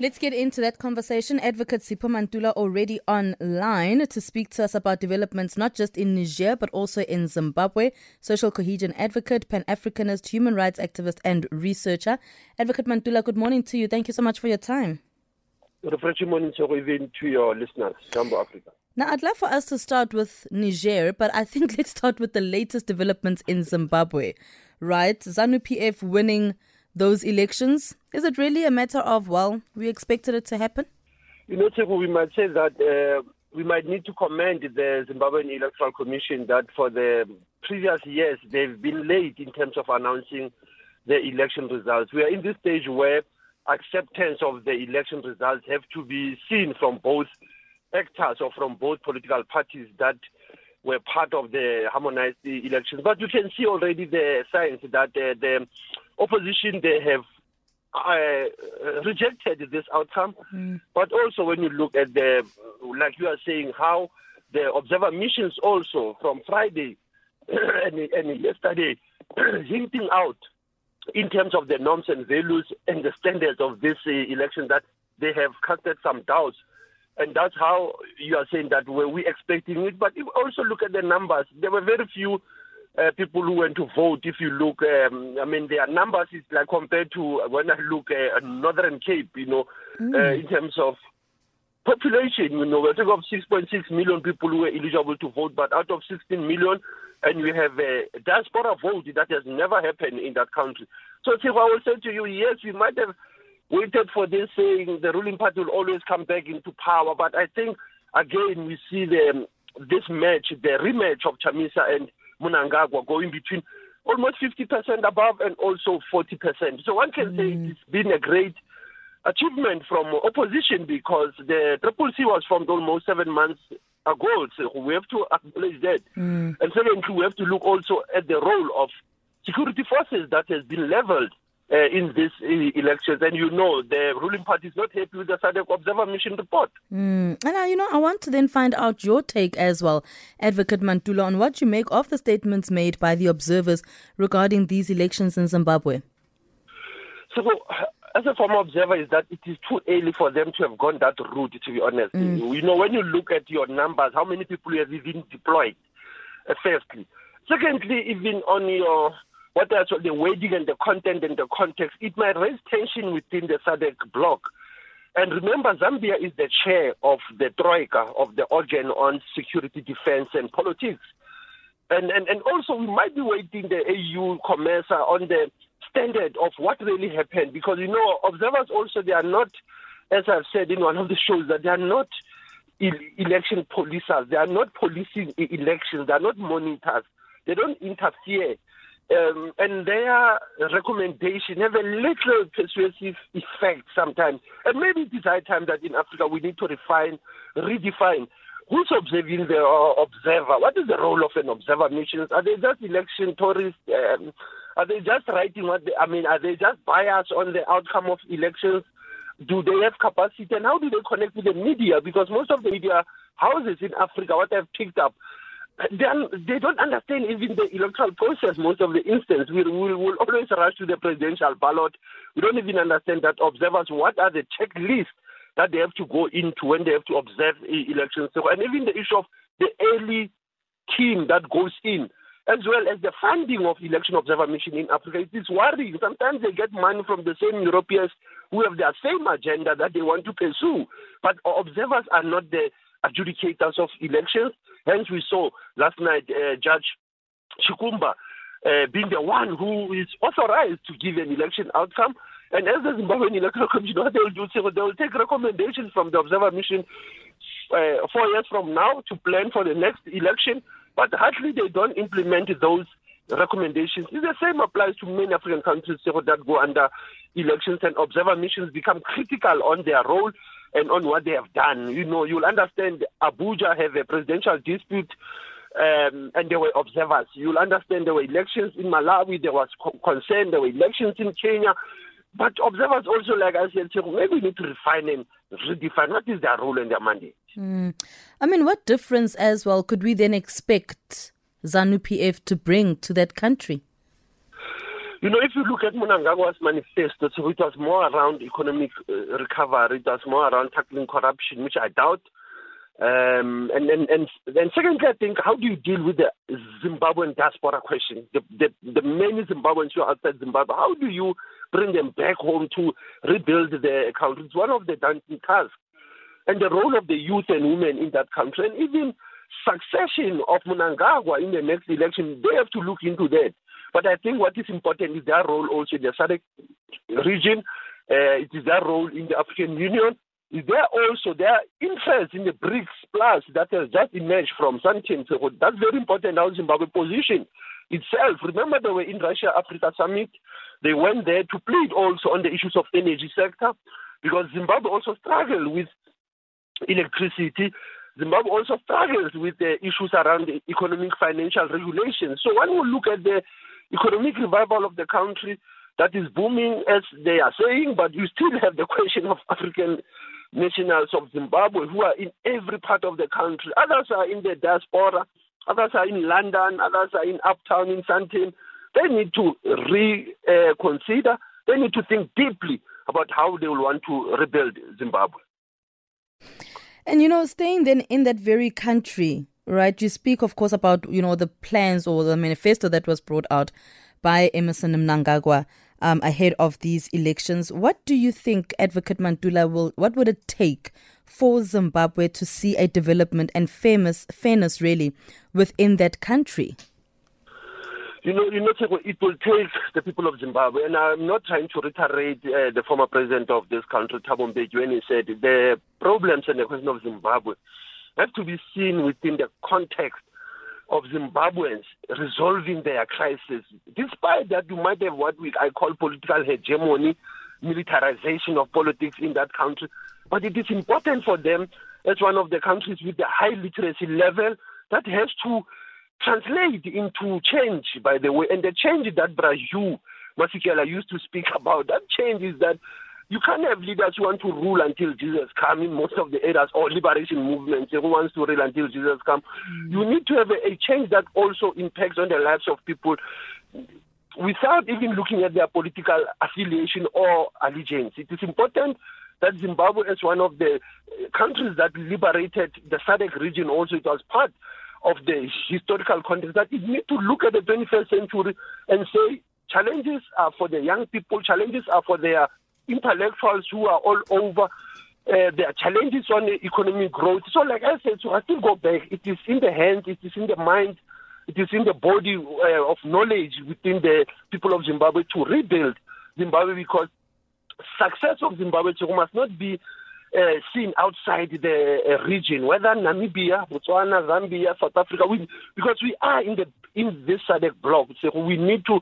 [0.00, 1.40] Let's get into that conversation.
[1.40, 6.54] Advocate Sipho Mantula already online to speak to us about developments not just in Niger
[6.54, 7.90] but also in Zimbabwe.
[8.20, 12.20] Social cohesion advocate, Pan Africanist, human rights activist, and researcher.
[12.60, 13.88] Advocate Mantula, good morning to you.
[13.88, 15.00] Thank you so much for your time.
[15.82, 18.70] Refreshing morning to even to your listeners, Jambo Africa.
[18.94, 22.34] Now, I'd love for us to start with Niger, but I think let's start with
[22.34, 24.34] the latest developments in Zimbabwe,
[24.78, 25.18] right?
[25.18, 26.54] ZANU PF winning
[26.98, 27.96] those elections?
[28.12, 30.86] Is it really a matter of, well, we expected it to happen?
[31.46, 33.22] You know, we might say that uh,
[33.54, 37.24] we might need to commend the Zimbabwean Electoral Commission that for the
[37.62, 40.52] previous years they've been late in terms of announcing
[41.06, 42.12] the election results.
[42.12, 43.22] We are in this stage where
[43.66, 47.26] acceptance of the election results have to be seen from both
[47.94, 50.16] actors or from both political parties that
[50.84, 53.00] were part of the harmonized elections.
[53.02, 55.66] But you can see already the signs that uh, the
[56.18, 57.24] opposition they have
[57.94, 58.44] uh,
[59.04, 60.34] rejected this outcome.
[60.54, 60.80] Mm.
[60.94, 62.42] But also when you look at the,
[62.82, 64.10] like you are saying, how
[64.52, 66.96] the observer missions also from Friday
[67.48, 68.96] and, and yesterday
[69.66, 70.38] hinting out
[71.14, 74.82] in terms of the norms and values and the standards of this uh, election that
[75.18, 76.56] they have casted some doubts
[77.18, 79.98] and that's how you are saying that were we expecting it.
[79.98, 82.40] But if you also look at the numbers, there were very few
[82.98, 84.20] uh, people who went to vote.
[84.24, 88.10] If you look, um, I mean, their numbers is like compared to when I look
[88.10, 89.64] at uh, Northern Cape, you know,
[90.00, 90.14] mm.
[90.14, 90.94] uh, in terms of
[91.84, 95.72] population, you know, we're talking of 6.6 million people who were eligible to vote, but
[95.72, 96.78] out of 16 million,
[97.22, 100.86] and we have a diaspora vote that has never happened in that country.
[101.24, 103.14] So, if I will say to you, yes, we might have
[103.70, 107.14] waited for this saying the ruling party will always come back into power.
[107.16, 107.76] But I think,
[108.14, 109.46] again, we see the,
[109.78, 112.10] this match, the rematch of Chamisa and
[112.42, 113.62] Mnangagwa going between
[114.04, 116.84] almost 50% above and also 40%.
[116.84, 117.36] So one can mm.
[117.36, 118.54] say it's been a great
[119.24, 123.60] achievement from opposition because the Triple C was formed almost seven months
[124.06, 124.46] ago.
[124.56, 126.00] So we have to acknowledge that.
[126.16, 126.56] Mm.
[126.60, 128.90] And secondly, we have to look also at the role of
[129.44, 131.32] security forces that has been leveled
[131.72, 132.30] uh, in these
[132.74, 133.20] elections.
[133.20, 136.70] And you know, the ruling party is not happy with the SADC Observer Mission report.
[136.92, 137.44] Mm.
[137.44, 140.04] And, uh, you know, I want to then find out your take as well,
[140.40, 143.82] Advocate Mantula, on what you make of the statements made by the observers
[144.16, 146.00] regarding these elections in Zimbabwe.
[147.34, 147.42] So,
[148.14, 150.98] as a former observer, is that it is too early for them to have gone
[151.00, 152.14] that route, to be honest.
[152.14, 152.54] Mm.
[152.54, 155.76] You know, when you look at your numbers, how many people you have even deployed,
[156.48, 157.06] uh, firstly.
[157.46, 159.14] Secondly, even on your
[159.54, 163.46] what else, the wording and the content and the context, it might raise tension within
[163.46, 164.40] the SADC bloc.
[165.16, 170.28] And remember, Zambia is the chair of the Troika, of the organ on security, defense,
[170.34, 171.02] and politics.
[171.90, 175.50] And, and, and also, we might be waiting the AU COMESA on the
[175.90, 177.52] standard of what really happened.
[177.52, 179.50] Because, you know, observers also, they are not,
[180.10, 182.08] as I've said in one of the shows, that they are not
[182.78, 184.28] election policers.
[184.28, 186.06] They are not policing elections.
[186.06, 187.04] They are not monitors.
[187.46, 188.56] They don't interfere
[189.10, 190.38] um, and their
[190.72, 194.40] recommendation have a little persuasive effect sometimes.
[194.64, 197.18] And maybe it is high time that in Africa we need to refine,
[197.56, 198.28] redefine
[198.70, 200.60] who's observing the uh, observer?
[200.60, 202.26] What is the role of an observer mission?
[202.30, 203.80] Are they just election tourists?
[203.88, 204.32] Um,
[204.76, 208.06] are they just writing what they, I mean, are they just biased on the outcome
[208.06, 208.84] of elections?
[209.46, 210.48] Do they have capacity?
[210.50, 212.00] And how do they connect with the media?
[212.04, 213.04] Because most of the media
[213.36, 215.14] houses in Africa, what I've picked up,
[215.90, 216.06] they,
[216.46, 219.50] they don't understand even the electoral process most of the instance.
[219.50, 221.94] We will we'll always rush to the presidential ballot.
[222.34, 225.14] We don't even understand that observers, what are the checklists
[225.56, 228.30] that they have to go into when they have to observe elections.
[228.32, 229.26] So, and even the issue of
[229.58, 230.30] the early
[230.96, 232.08] team that goes in,
[232.48, 235.18] as well as the funding of election observer mission in Africa.
[235.18, 235.98] It is worrying.
[236.00, 238.10] Sometimes they get money from the same Europeans
[238.50, 240.86] who have their same agenda that they want to pursue.
[241.22, 242.70] But observers are not the
[243.04, 244.52] adjudicators of elections.
[244.88, 246.96] Hence, we saw last night uh, Judge
[247.60, 248.14] Chigumba
[248.64, 252.14] uh, being the one who is authorized to give an election outcome.
[252.52, 255.92] And as the Zimbabwean Electoral Commission, what they will do, so they will take recommendations
[255.92, 256.84] from the observer mission
[257.70, 260.62] uh, four years from now to plan for the next election.
[260.96, 262.86] But hardly they don't implement those
[263.30, 264.06] recommendations.
[264.10, 266.88] The same applies to many African countries that go under
[267.36, 270.32] elections and observer missions become critical on their role
[270.74, 271.90] and on what they have done.
[271.94, 275.10] You know, you'll understand Abuja have a presidential dispute
[275.78, 277.26] um, and there were observers.
[277.34, 281.32] You'll understand there were elections in Malawi, there was co- concern, there were elections in
[281.40, 281.74] Kenya.
[282.34, 285.24] But observers also, like I said, maybe we need to refine and
[285.68, 287.36] redefine what is their role and their mandate.
[287.56, 287.94] Mm.
[288.40, 291.32] I mean, what difference as well could we then expect
[291.64, 293.82] ZANU PF to bring to that country?
[295.20, 299.36] You know, if you look at Mnangagwa's manifesto, so it was more around economic uh,
[299.36, 302.22] recovery, it was more around tackling corruption, which I doubt.
[303.00, 306.30] Um, and, and, and, and secondly, I think, how do you deal with the
[306.84, 308.26] Zimbabwean diaspora question?
[308.32, 311.34] The, the, the many Zimbabweans who are outside Zimbabwe, how do you
[311.72, 312.92] bring them back home to
[313.28, 314.44] rebuild their country?
[314.46, 315.74] It's one of the daunting tasks.
[316.46, 319.14] And the role of the youth and women in that country, and even
[319.66, 323.52] succession of Mnangagwa in the next election, they have to look into that.
[323.92, 326.40] But I think what is important is their role also in the SADC
[327.24, 327.62] region.
[328.10, 330.16] Uh, it is their role in the African Union.
[330.50, 335.28] Is there also their interest in the BRICS Plus that has just emerged from Sandton?
[335.28, 337.44] So that's very important how Zimbabwe position
[337.90, 338.40] itself.
[338.42, 340.30] Remember they were in Russia Africa Summit.
[340.82, 343.72] They went there to plead also on the issues of energy sector
[344.22, 345.88] because Zimbabwe also struggled with
[346.88, 347.72] electricity.
[348.18, 352.36] Zimbabwe also struggles with the issues around the economic financial regulation.
[352.42, 353.42] So when we look at the
[353.92, 355.58] economic revival of the country
[355.98, 359.98] that is booming, as they are saying, but you still have the question of African
[360.52, 363.72] nationals of Zimbabwe who are in every part of the country.
[363.76, 365.26] Others are in the diaspora,
[365.66, 368.52] others are in London, others are in Uptown, in Sandton.
[368.94, 371.36] They need to reconsider, uh,
[371.66, 375.40] they need to think deeply about how they will want to rebuild Zimbabwe.
[377.06, 380.00] And you know, staying then in that very country, right?
[380.00, 383.46] You speak, of course, about you know the plans or the manifesto that was brought
[383.50, 383.70] out
[384.22, 385.66] by Emmerson Mnangagwa
[386.02, 387.70] um, ahead of these elections.
[387.70, 390.92] What do you think, Advocate Mantula, will what would it take
[391.24, 395.14] for Zimbabwe to see a development and fairness, fairness really
[395.52, 396.76] within that country?
[398.24, 398.72] You know, you know,
[399.04, 402.82] it will take the people of Zimbabwe, and I'm not trying to reiterate uh, the
[402.86, 406.88] former president of this country, Thabo Mbeki, when he said the problems and the question
[406.88, 407.54] of Zimbabwe
[408.18, 410.20] have to be seen within the context
[410.90, 411.84] of Zimbabweans
[412.18, 413.64] resolving their crisis.
[413.94, 417.16] Despite that, you might have what we I call political hegemony,
[417.62, 419.88] militarization of politics in that country.
[420.30, 421.68] But it is important for them,
[422.06, 424.54] as one of the countries with the high literacy level,
[424.90, 425.62] that has to
[426.22, 428.46] translate into change, by the way.
[428.50, 429.98] And the change that Bra Hugh
[430.38, 432.78] Masekela used to speak about, that change is that
[433.28, 436.42] you can't have leaders who want to rule until Jesus comes in most of the
[436.42, 439.42] areas or liberation movements who wants to rule until Jesus comes.
[439.70, 439.90] Mm.
[439.92, 443.16] You need to have a, a change that also impacts on the lives of people
[444.38, 448.14] without even looking at their political affiliation or allegiance.
[448.16, 448.96] It is important
[449.40, 450.80] that Zimbabwe, as one of the
[451.36, 454.52] countries that liberated the SADC region, also it was part
[455.04, 458.56] of the historical context, that it need to look at the 21st century
[458.88, 459.40] and say
[459.70, 462.48] challenges are for the young people, challenges are for their
[462.88, 464.64] intellectuals who are all over.
[465.26, 467.42] Uh, there are challenges on economic growth.
[467.52, 469.02] So, like I said, so I still go back.
[469.10, 470.96] It is in the hands, it is in the mind,
[471.46, 475.96] it is in the body uh, of knowledge within the people of Zimbabwe to rebuild
[476.38, 477.08] Zimbabwe because
[478.00, 479.78] success of Zimbabwe must not be
[480.36, 480.40] uh,
[480.74, 486.42] seen outside the uh, region, whether Namibia, Botswana, Zambia, South Africa, we, because we are
[486.42, 488.08] in the in this SADC block.
[488.20, 489.00] So we need to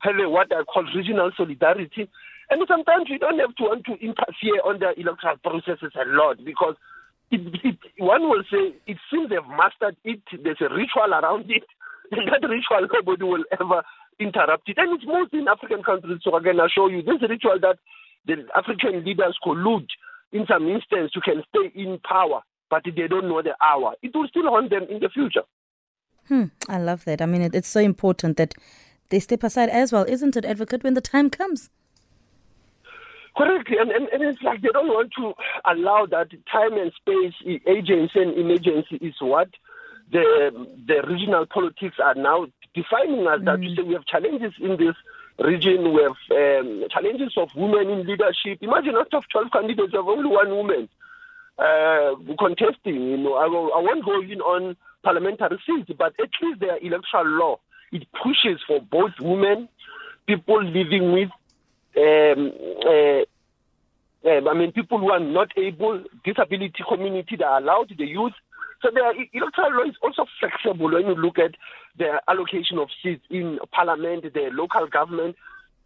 [0.00, 2.08] have a, what I call regional solidarity
[2.50, 6.38] and sometimes we don't have to want to interfere on the electoral processes a lot
[6.44, 6.76] because
[7.30, 10.22] it, it, one will say it seems they've mastered it.
[10.30, 11.64] There's a ritual around it,
[12.12, 13.82] and that ritual nobody will ever
[14.20, 14.78] interrupt it.
[14.78, 16.20] And it's mostly in African countries.
[16.22, 17.78] So again, I'll show you this ritual that
[18.26, 19.88] the African leaders collude
[20.32, 23.94] in some instance you can stay in power, but they don't know the hour.
[24.02, 25.42] It will still haunt them in the future.
[26.28, 27.22] Hmm, I love that.
[27.22, 28.54] I mean, it, it's so important that
[29.10, 31.70] they step aside as well, isn't it, advocate, when the time comes?
[33.36, 35.34] Correctly, and, and, and it's like they don't want to
[35.70, 37.34] allow that time and space
[37.66, 39.48] agency and emergency is what
[40.10, 40.50] the
[40.86, 43.40] the regional politics are now defining us.
[43.40, 43.44] Mm.
[43.44, 44.96] That we say we have challenges in this
[45.38, 48.58] region, we have um, challenges of women in leadership.
[48.62, 50.88] Imagine out of 12 candidates, you have only one woman
[51.58, 52.94] uh, contesting.
[52.94, 56.78] You know, I, will, I won't go in on parliamentary seats, but at least their
[56.78, 57.56] electoral law
[57.92, 59.68] it pushes for both women,
[60.26, 61.30] people living with
[61.96, 62.52] um,
[62.84, 63.22] uh,
[64.26, 68.32] uh, I mean, people who are not able, disability community, they are allowed, the youth.
[68.82, 71.52] So the electoral law is also flexible when you look at
[71.96, 75.36] the allocation of seats in parliament, the local government.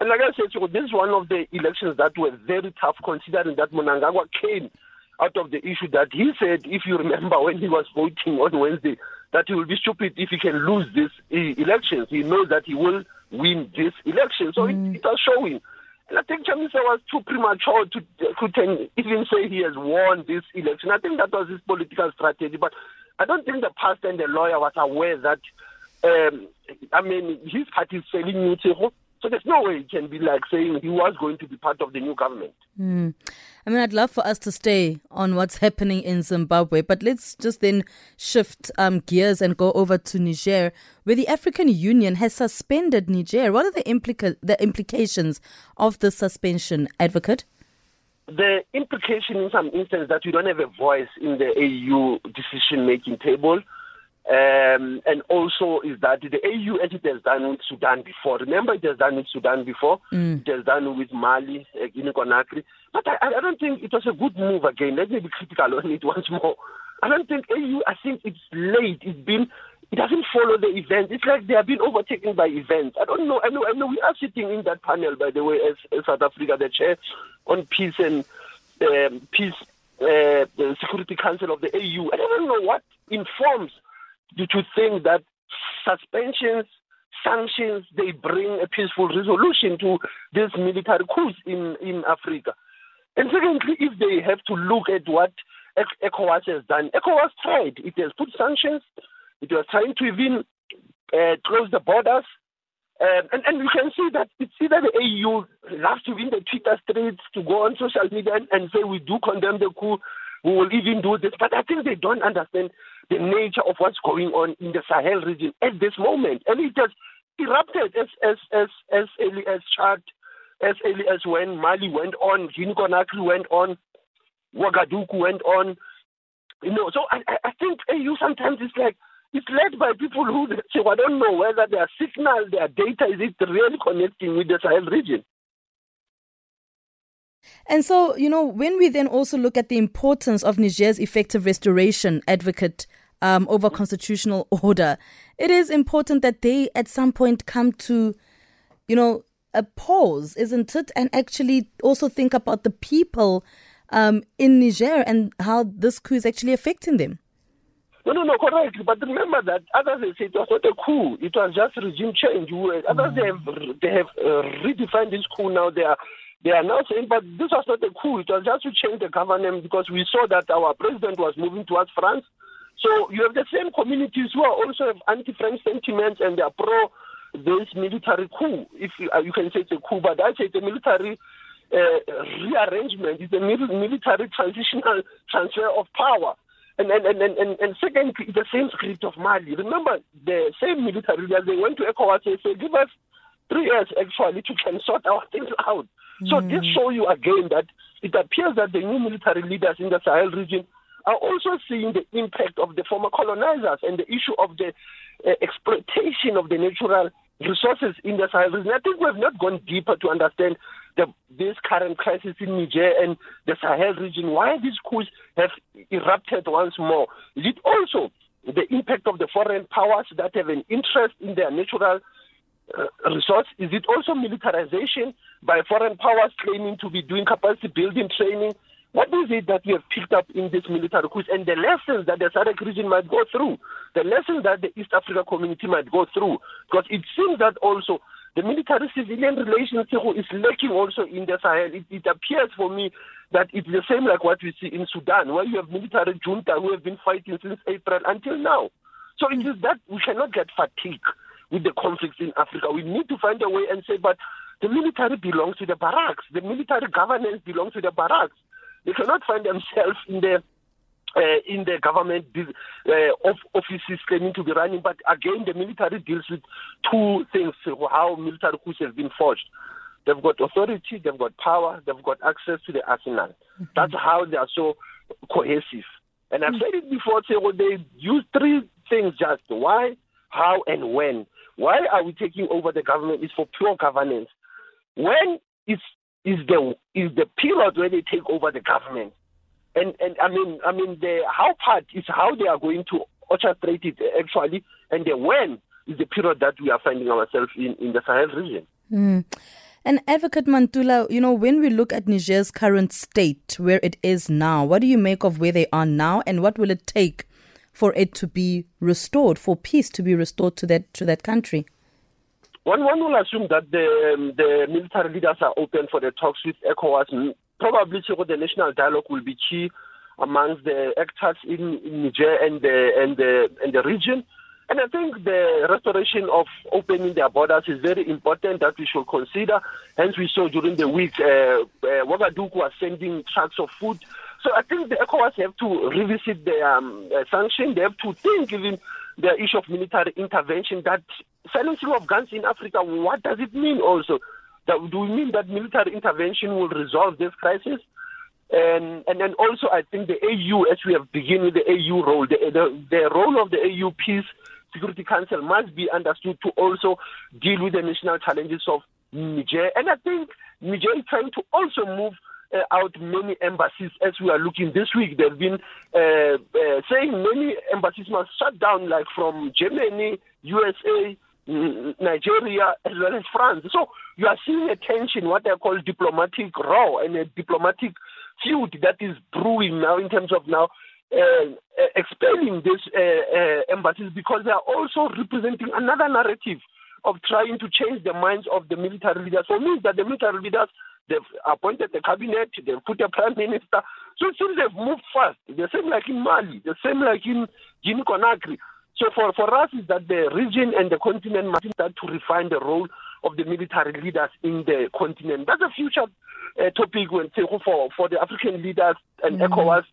[0.01, 2.97] And like I said, so this is one of the elections that were very tough
[3.05, 4.71] considering that Mnangagwa came
[5.21, 8.59] out of the issue that he said, if you remember when he was voting on
[8.59, 8.97] Wednesday,
[9.33, 12.09] that he will be stupid if he can lose these uh, elections.
[12.09, 14.53] He knows that he will win this election.
[14.55, 14.95] So mm.
[14.95, 15.61] it, it was showing.
[16.19, 20.91] I think Chamisa was too premature to, to even say he has won this election.
[20.91, 22.57] I think that was his political strategy.
[22.57, 22.73] But
[23.19, 25.41] I don't think the pastor and the lawyer was aware that,
[26.03, 26.49] um,
[26.93, 28.57] I mean, his party is selling new
[29.23, 31.81] so there's no way it can be like saying he was going to be part
[31.83, 32.55] of the new government.
[32.81, 33.15] Mm.
[33.67, 37.35] I mean, I'd love for us to stay on what's happening in Zimbabwe, but let's
[37.35, 37.85] just then
[38.17, 40.73] shift um, gears and go over to Niger,
[41.05, 43.53] where the African Union has suspended Niger.
[43.53, 45.41] What are the, implica- the implications
[45.77, 47.45] of the suspension, advocate?
[48.27, 52.87] The implication in some instances that we don't have a voice in the AU decision
[52.87, 53.61] making table.
[54.29, 58.75] Um, and also is that the AU, as it has done with Sudan before, remember
[58.75, 60.43] it has done with Sudan before, mm.
[60.43, 62.63] it has done with Mali, uh, Guinea Conakry.
[62.93, 64.97] But I, I don't think it was a good move again.
[64.97, 66.55] Let me be critical on it once more.
[67.03, 69.01] I don't think AU, I think it's late.
[69.03, 69.49] It's been,
[69.91, 71.11] it doesn't follow the events.
[71.13, 72.99] It's like they have been overtaken by events.
[73.01, 73.41] I don't know.
[73.43, 76.05] I know, I know we are sitting in that panel, by the way, as, as
[76.05, 76.99] South Africa, the chair
[77.47, 78.25] on peace and
[78.83, 79.55] um, peace,
[80.01, 82.11] uh, the Security Council of the AU.
[82.13, 83.73] I don't know what informs
[84.37, 85.23] you to think that
[85.85, 86.67] suspensions,
[87.25, 89.99] sanctions, they bring a peaceful resolution to
[90.33, 92.55] these military coups in, in Africa.
[93.17, 95.33] And secondly, if they have to look at what
[95.77, 97.79] ECOWAS has done, ECOWAS tried.
[97.79, 98.83] It has put sanctions.
[99.41, 100.45] It was trying to even
[101.13, 102.25] uh, close the borders.
[103.01, 105.47] Um, and, and you can see that it's either the AU
[105.81, 108.85] loves to be in the Twitter streets, to go on social media and, and say
[108.85, 109.99] we do condemn the coup,
[110.45, 111.33] we will even do this.
[111.39, 112.71] But I think they don't understand
[113.11, 116.43] the nature of what's going on in the Sahel region at this moment.
[116.47, 116.91] And it has
[117.39, 120.03] erupted as as as as early as Chad,
[120.63, 123.77] as early as when Mali went on, Guinea Conakry went on,
[124.55, 125.77] Ouagadougou went on.
[126.63, 128.97] You know, so I, I think AU sometimes it's like
[129.33, 133.07] it's led by people who say, well, I don't know whether their signal, their data,
[133.13, 135.25] is it really connecting with the Sahel region?
[137.67, 141.47] And so, you know, when we then also look at the importance of Niger's effective
[141.47, 142.87] restoration advocate
[143.23, 144.99] um, over constitutional order,
[145.39, 148.15] it is important that they at some point come to,
[148.89, 149.25] you know,
[149.55, 150.91] a pause, isn't it?
[150.95, 153.45] And actually also think about the people
[153.91, 157.19] um, in Niger and how this coup is actually affecting them.
[158.07, 158.77] No, no, no, correct.
[158.85, 162.51] But remember that others said it was not a coup; it was just regime change.
[162.51, 163.15] Others mm.
[163.15, 165.71] they have they have uh, redefined this coup now.
[165.71, 165.99] They are
[166.43, 168.21] they are now saying, but this was not a coup.
[168.21, 171.67] It was just to change the government because we saw that our president was moving
[171.67, 172.25] towards France.
[172.81, 176.55] So you have the same communities who are also have anti-French sentiments and they are
[176.57, 176.89] pro
[177.35, 178.67] this military coup.
[178.75, 181.19] If you, uh, you can say it's a coup, but I say it's a military
[181.73, 182.01] uh,
[182.43, 183.21] rearrangement.
[183.21, 186.35] It's a military transitional transfer of power.
[186.79, 189.55] And and, and, and, and second, the same script of Mali.
[189.55, 192.89] Remember, the same military leaders, they went to ECOWAS and said, give us
[193.51, 195.87] three years actually to can sort our things out.
[196.27, 196.49] So mm.
[196.51, 197.67] this show you again that
[198.03, 200.67] it appears that the new military leaders in the Sahel region
[201.07, 204.73] are also seeing the impact of the former colonizers and the issue of the
[205.27, 208.73] uh, exploitation of the natural resources in the Sahel region.
[208.75, 210.57] I think we have not gone deeper to understand
[210.97, 211.07] the,
[211.39, 213.17] this current crisis in Niger and
[213.47, 215.51] the Sahel region, why these coups have
[215.91, 217.07] erupted once more.
[217.37, 218.13] Is it also
[218.45, 222.01] the impact of the foreign powers that have an interest in their natural
[222.77, 223.47] uh, resource?
[223.59, 228.55] Is it also militarization by foreign powers claiming to be doing capacity building training?
[228.93, 232.07] What is it that we have picked up in this military coup and the lessons
[232.07, 233.59] that the SADC region might go through,
[233.95, 236.39] the lessons that the East Africa community might go through?
[236.67, 238.01] Because it seems that also
[238.35, 241.71] the military civilian relationship is lacking also in the Sahel.
[241.71, 242.91] It, it, appears for me
[243.31, 246.59] that it's the same like what we see in Sudan, where you have military junta
[246.59, 248.71] who have been fighting since April until now.
[249.19, 251.07] So it is that we cannot get fatigued
[251.51, 252.71] with the conflicts in Africa.
[252.75, 254.17] We need to find a way and say, but
[254.63, 256.25] the military belongs to the barracks.
[256.33, 258.35] The military governance belongs to the barracks.
[258.85, 260.43] They cannot find themselves in the
[261.17, 264.81] uh, in the government uh, of offices claiming to be running.
[264.81, 266.41] But again, the military deals with
[266.91, 267.55] two things:
[267.91, 269.45] how military coups have been forged.
[270.07, 273.29] They've got authority, they've got power, they've got access to the arsenal.
[273.29, 273.65] Mm-hmm.
[273.77, 274.77] That's how they are so
[275.31, 275.85] cohesive.
[276.31, 279.97] And I've said it before, so they use three things just why,
[280.29, 281.27] how, and when.
[281.57, 283.23] Why are we taking over the government?
[283.25, 284.29] Is for pure governance.
[284.95, 285.79] When is
[286.25, 289.13] is the is the period when they take over the government,
[289.75, 293.01] and and I mean I mean the how part is how they are going to
[293.31, 297.75] orchestrate it actually, and the when is the period that we are finding ourselves in
[297.79, 298.67] in the Sahel region.
[298.93, 299.25] Mm.
[299.83, 304.29] And Advocate Mantula, you know, when we look at Niger's current state, where it is
[304.29, 307.27] now, what do you make of where they are now, and what will it take
[307.73, 311.65] for it to be restored, for peace to be restored to that to that country?
[312.65, 316.41] One, one will assume that the, um, the military leaders are open for the talks
[316.45, 317.35] with ECOWAS.
[317.59, 319.71] Probably the national dialogue will be key
[320.19, 324.25] amongst the actors in, in Niger and the, and, the, and the region.
[324.69, 329.09] And I think the restoration of opening their borders is very important that we should
[329.09, 329.61] consider.
[329.97, 333.99] Hence, we saw during the week uh, uh, was sending trucks of food.
[334.45, 337.75] So I think the ECOWAS have to revisit their um, uh, sanction.
[337.75, 338.79] They have to think even
[339.19, 341.03] the issue of military intervention, that
[341.53, 344.19] silencing of guns in Africa, what does it mean also?
[344.67, 347.81] That, do we mean that military intervention will resolve this crisis?
[348.53, 352.05] And, and then also, I think the AU, as we have begun with the AU
[352.05, 354.25] role, the, the, the role of the AU Peace
[354.73, 356.97] Security Council must be understood to also
[357.41, 358.81] deal with the national challenges of
[359.13, 359.71] Niger.
[359.77, 360.31] And I think
[360.61, 362.15] Niger is trying to also move
[362.53, 365.17] uh, out many embassies as we are looking this week.
[365.17, 365.59] They've been
[365.95, 371.17] uh, uh, saying many embassies must shut down, like from Germany, USA,
[372.01, 373.67] Nigeria, as well as France.
[373.73, 377.95] So you are seeing a tension, what they call diplomatic row and a diplomatic
[378.43, 380.69] feud that is brewing now in terms of now
[381.13, 381.47] uh,
[381.97, 386.59] expelling these uh, uh, embassies because they are also representing another narrative
[387.05, 389.45] of trying to change the minds of the military leaders.
[389.49, 390.69] So it means that the military leaders
[391.11, 393.83] They've appointed the cabinet, they've put a prime minister.
[394.17, 395.37] So it seems they've moved fast.
[395.49, 397.47] The same like in Mali, the same like in
[397.83, 398.57] Guinea Conakry.
[398.97, 402.49] So for, for us is that the region and the continent must start to refine
[402.49, 402.89] the role
[403.25, 405.47] of the military leaders in the continent.
[405.47, 406.07] That's a future
[406.61, 407.31] uh, topic when,
[407.65, 409.53] for, for the African leaders and mm-hmm.
[409.53, 409.85] ECOWAS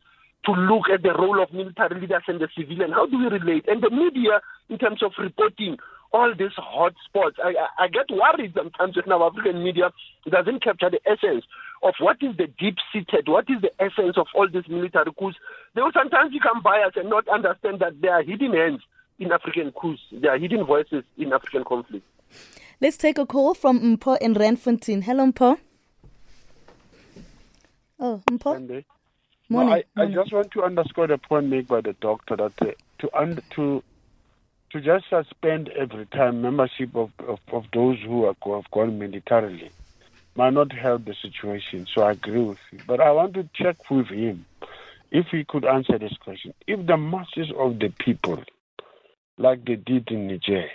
[0.46, 2.92] to look at the role of military leaders and the civilian.
[2.92, 3.68] How do we relate?
[3.68, 5.78] And the media, in terms of reporting,
[6.14, 7.36] all these hot spots.
[7.44, 9.92] I, I, I get worried sometimes when our African media
[10.30, 11.44] doesn't capture the essence
[11.84, 15.36] of what is the deep seated, what is the essence of all these military coups.
[15.76, 18.82] They will sometimes become biased and not understand that there are hidden hands
[19.20, 22.06] in African coups, there are hidden voices in African conflict.
[22.80, 25.04] Let's take a call from Mpo in Randfontein.
[25.04, 25.58] Hello, Mpo.
[28.00, 28.84] Oh, Mpo.
[29.50, 29.70] Morning.
[29.70, 30.18] No, I, Morning.
[30.18, 33.42] I just want to underscore the point made by the doctor that uh, to under,
[33.52, 33.84] to
[34.72, 39.72] to just suspend every time membership of, of, of those who are, have gone militarily
[40.36, 41.88] might not help the situation.
[41.94, 42.80] So I agree with you.
[42.86, 44.46] But I want to check with him
[45.12, 46.54] if he could answer this question.
[46.68, 48.44] If the masses of the people,
[49.38, 50.70] like they did in Niger,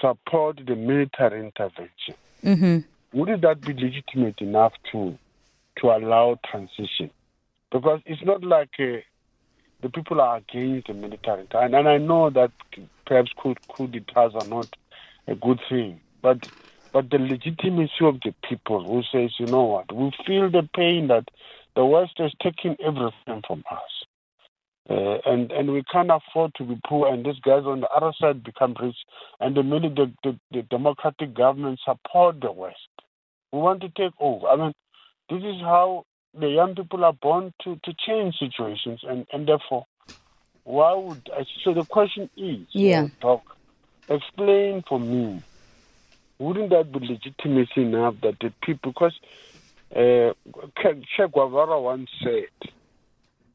[0.00, 2.78] support the military intervention, mm-hmm.
[3.18, 5.16] would that be legitimate enough to
[5.80, 7.10] to allow transition?
[7.72, 9.00] Because it's not like uh,
[9.82, 11.46] the people are against the military.
[11.52, 12.52] And, and I know that
[13.06, 14.68] perhaps coup, coup d'etats are not
[15.28, 16.38] a good thing, but
[16.92, 21.08] but the legitimacy of the people who says, you know what, we feel the pain
[21.08, 21.28] that
[21.74, 24.06] the West is taking everything from us.
[24.88, 28.12] Uh, and and we can't afford to be poor, and these guys on the other
[28.20, 28.96] side become rich,
[29.40, 32.76] and the minute the, the, the democratic government support the West,
[33.52, 34.46] we want to take over.
[34.46, 34.72] I mean,
[35.28, 36.04] this is how
[36.38, 39.86] the young people are born to, to change situations, and, and therefore,
[40.64, 41.44] why would I?
[41.64, 43.42] So the question is, yeah, talk,
[44.08, 45.42] explain for me,
[46.38, 49.18] wouldn't that be legitimacy enough that the people, because
[49.94, 50.32] uh,
[50.82, 52.72] Che Guevara once said,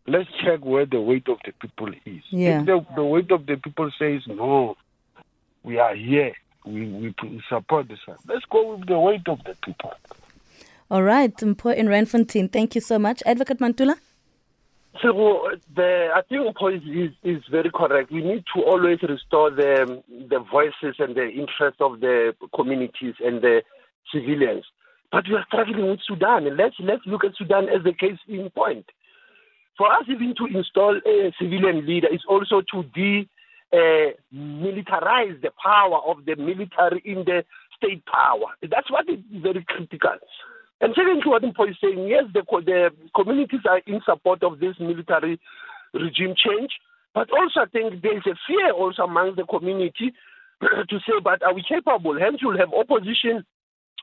[0.07, 2.23] let's check where the weight of the people is.
[2.29, 2.61] Yeah.
[2.61, 4.75] If the, the weight of the people says, no,
[5.63, 6.33] we are here,
[6.65, 9.93] we, we support this, let's go with the weight of the people.
[10.91, 13.23] All right, Mpo in Randfontein, thank you so much.
[13.25, 13.95] Advocate Mantula?
[15.01, 18.11] So the I think point is, is very correct.
[18.11, 23.41] We need to always restore the the voices and the interests of the communities and
[23.41, 23.61] the
[24.13, 24.65] civilians.
[25.13, 26.57] But we are struggling with Sudan.
[26.57, 28.87] Let's let's look at Sudan as the case in point.
[29.77, 33.29] For us even to install a civilian leader is also to de
[33.71, 37.45] uh, militarize the power of the military in the
[37.77, 38.47] state power.
[38.61, 40.19] That's what is very critical.
[40.81, 44.75] And secondly, what Mpo is saying, yes, the, the communities are in support of this
[44.79, 45.39] military
[45.93, 46.71] regime change,
[47.13, 50.13] but also I think there is a fear also among the community
[50.61, 52.17] to say, but are we capable?
[52.19, 53.45] Hence, you'll have opposition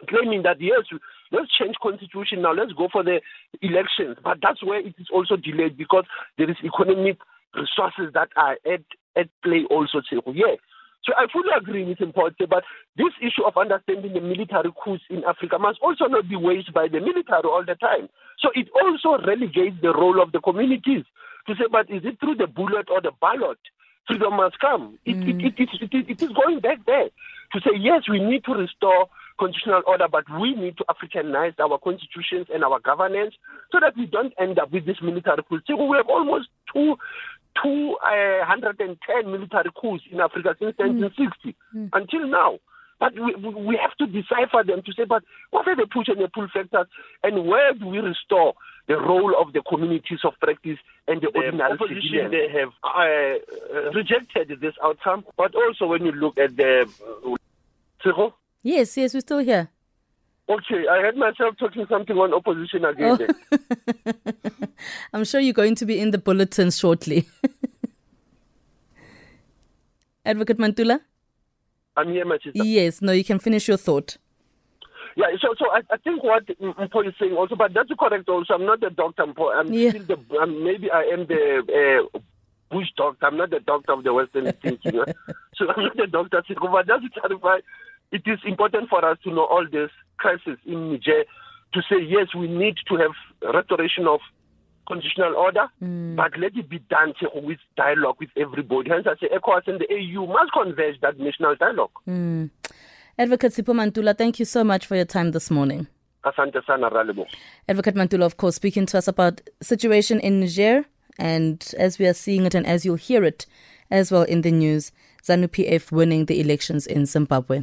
[0.09, 0.85] claiming that yes,
[1.33, 3.21] let's change constitution now, let's go for the
[3.63, 4.17] elections.
[4.23, 6.05] But that's where it is also delayed because
[6.37, 7.19] there is economic
[7.55, 8.83] resources that are at,
[9.17, 10.01] at play also.
[10.33, 10.59] Yes,
[11.05, 12.65] so I fully agree with important, but
[12.97, 16.89] this issue of understanding the military coups in Africa must also not be waged by
[16.89, 18.09] the military all the time.
[18.39, 21.05] So it also relegates the role of the communities
[21.47, 23.59] to say, but is it through the bullet or the ballot?
[24.07, 24.99] Freedom must come.
[25.05, 25.45] It, mm.
[25.45, 27.09] it, it, it, it, it is going back there
[27.53, 29.09] to say, yes, we need to restore
[29.39, 33.35] constitutional order, but we need to Africanize our constitutions and our governance
[33.71, 35.61] so that we don't end up with this military coup.
[35.67, 36.97] So we have almost two
[37.63, 41.89] 210 military coups in Africa since 1960 mm.
[41.93, 42.59] until now.
[43.01, 46.21] But we, we have to decipher them to say, but what are the push and
[46.21, 46.87] the pull factors,
[47.23, 48.55] and where do we restore
[48.89, 52.31] the role of the communities of practice and the, the ordinary opposition?
[52.31, 56.89] They have uh, rejected this outcome, but also when you look at the.
[58.05, 58.31] Uh,
[58.63, 59.71] yes, yes, we're still here.
[60.51, 63.19] Okay, I heard myself talking something on opposition again.
[63.53, 64.13] Oh.
[65.13, 67.29] I'm sure you're going to be in the bulletin shortly.
[70.25, 71.01] Advocate Mantula?
[71.97, 72.65] I'm here, my sister.
[72.65, 74.17] Yes, no, you can finish your thought.
[75.17, 78.55] Yeah, so so I, I think what Mpo is saying also, but that's correct also.
[78.55, 79.53] I'm not the doctor, Mpo.
[79.53, 79.91] I'm yeah.
[79.91, 82.19] still the, um, maybe I am the uh,
[82.71, 83.27] bush doctor.
[83.27, 84.93] I'm not the doctor of the Western thinking.
[85.57, 86.43] so I'm not the doctor.
[86.61, 87.59] But just to clarify,
[88.13, 91.25] it is important for us to know all this crisis in Niger
[91.75, 94.21] to say, yes, we need to have restoration of
[94.89, 96.17] constitutional order, mm.
[96.17, 98.91] but let it be done with dialogue with everybody.
[98.91, 101.91] Hence, I say ECOWAS and the AU must converge that national dialogue.
[102.09, 102.51] Mm.
[103.19, 105.87] Advocate Sipho Mantula, thank you so much for your time this morning.
[106.25, 106.91] Asante sana
[107.69, 110.85] Advocate Mantula, of course, speaking to us about situation in Niger,
[111.19, 113.45] and as we are seeing it and as you'll hear it
[113.91, 114.93] as well in the news,
[115.25, 117.63] ZANU PF winning the elections in Zimbabwe.